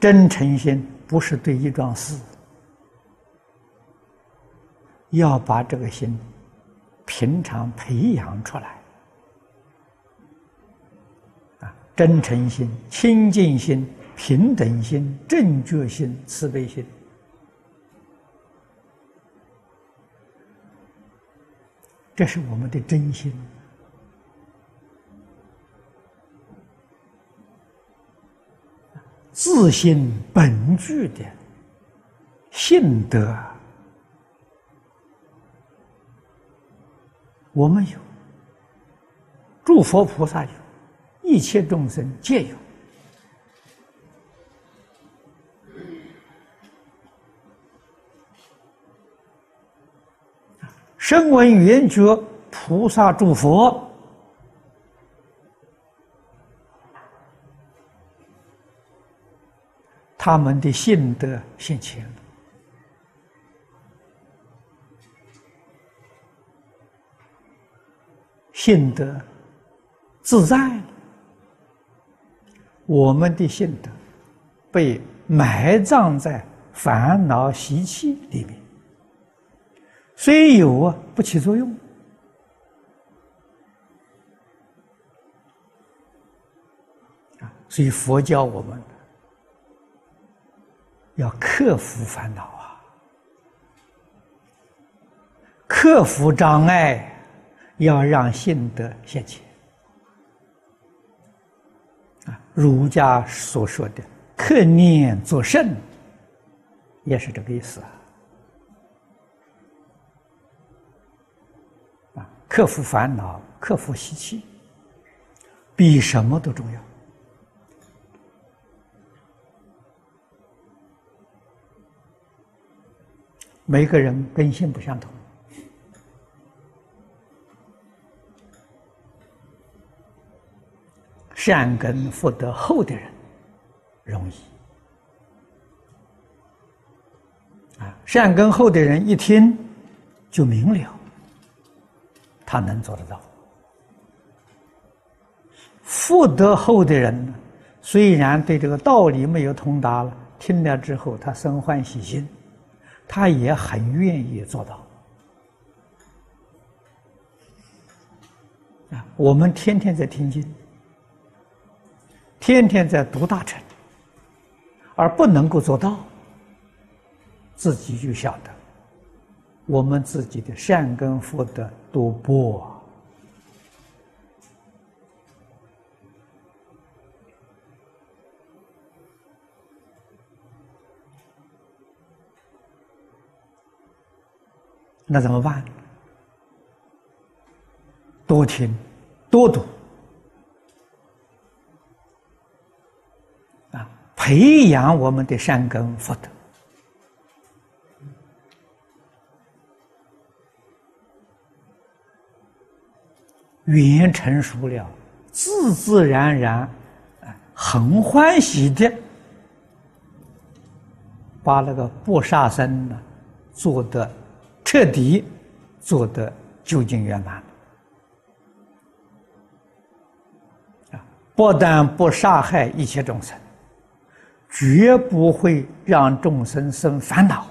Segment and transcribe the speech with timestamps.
[0.00, 2.20] 真诚心不是对一桩事，
[5.10, 6.16] 要把这个心
[7.04, 8.78] 平常培养出来。
[11.60, 16.86] 啊，真诚心、清净心、平等心、正觉心、慈悲心，
[22.14, 23.32] 这是我们的真心。
[29.38, 31.24] 自信本具的
[32.50, 33.32] 性德，
[37.52, 37.96] 我们有；
[39.64, 40.50] 诸佛菩萨有，
[41.22, 42.56] 一切众生皆有。
[50.96, 53.87] 声闻缘觉菩萨诸佛。
[60.28, 62.10] 他们的性德现前了，
[68.52, 69.18] 性德
[70.20, 70.78] 自在，
[72.84, 73.90] 我们的性德
[74.70, 78.60] 被埋葬在烦恼习气里面，
[80.14, 81.74] 虽有啊，不起作用
[87.40, 88.78] 啊，所以佛教我们。
[91.18, 92.80] 要克服烦恼啊，
[95.66, 97.12] 克服障碍，
[97.78, 99.42] 要让性德现前
[102.26, 102.38] 啊。
[102.54, 104.02] 儒家所说的
[104.38, 105.74] “克念作圣”，
[107.02, 107.90] 也是这个意思啊。
[112.14, 114.44] 啊，克服烦恼，克服习气，
[115.74, 116.80] 比什么都重要。
[123.70, 125.12] 每个人根性不相同，
[131.34, 133.04] 善根福德厚的人
[134.04, 134.32] 容易
[137.78, 139.54] 啊，善根厚的人一听
[140.30, 140.90] 就明了，
[142.46, 143.20] 他能做得到。
[145.82, 147.34] 福德厚的人，
[147.82, 152.26] 虽然对这个道理没有通达了，听了之后他生欢喜心。
[153.08, 154.86] 他也很愿意做到
[158.90, 159.04] 啊！
[159.16, 160.54] 我们天天在听经，
[162.38, 163.60] 天天在读大乘，
[164.94, 165.98] 而不能够做到，
[167.56, 168.50] 自己就晓得
[169.66, 172.77] 我们自己的善根福德多薄。
[185.10, 185.64] 那怎么办？
[188.26, 188.76] 多听，
[189.30, 189.64] 多读，
[193.70, 196.28] 啊，培养我们的善根福德，
[203.64, 204.86] 语言成熟了，
[205.32, 206.68] 自自然然，
[207.22, 208.92] 啊，很欢喜的，
[211.42, 213.02] 把那个不杀生呢
[213.54, 214.12] 做的。
[214.70, 215.24] 彻底
[215.80, 216.30] 做得
[216.62, 217.42] 究竟圆满
[220.90, 221.00] 啊！
[221.34, 223.34] 不但不杀害一切众生，
[224.50, 227.46] 绝不会让众生生烦恼。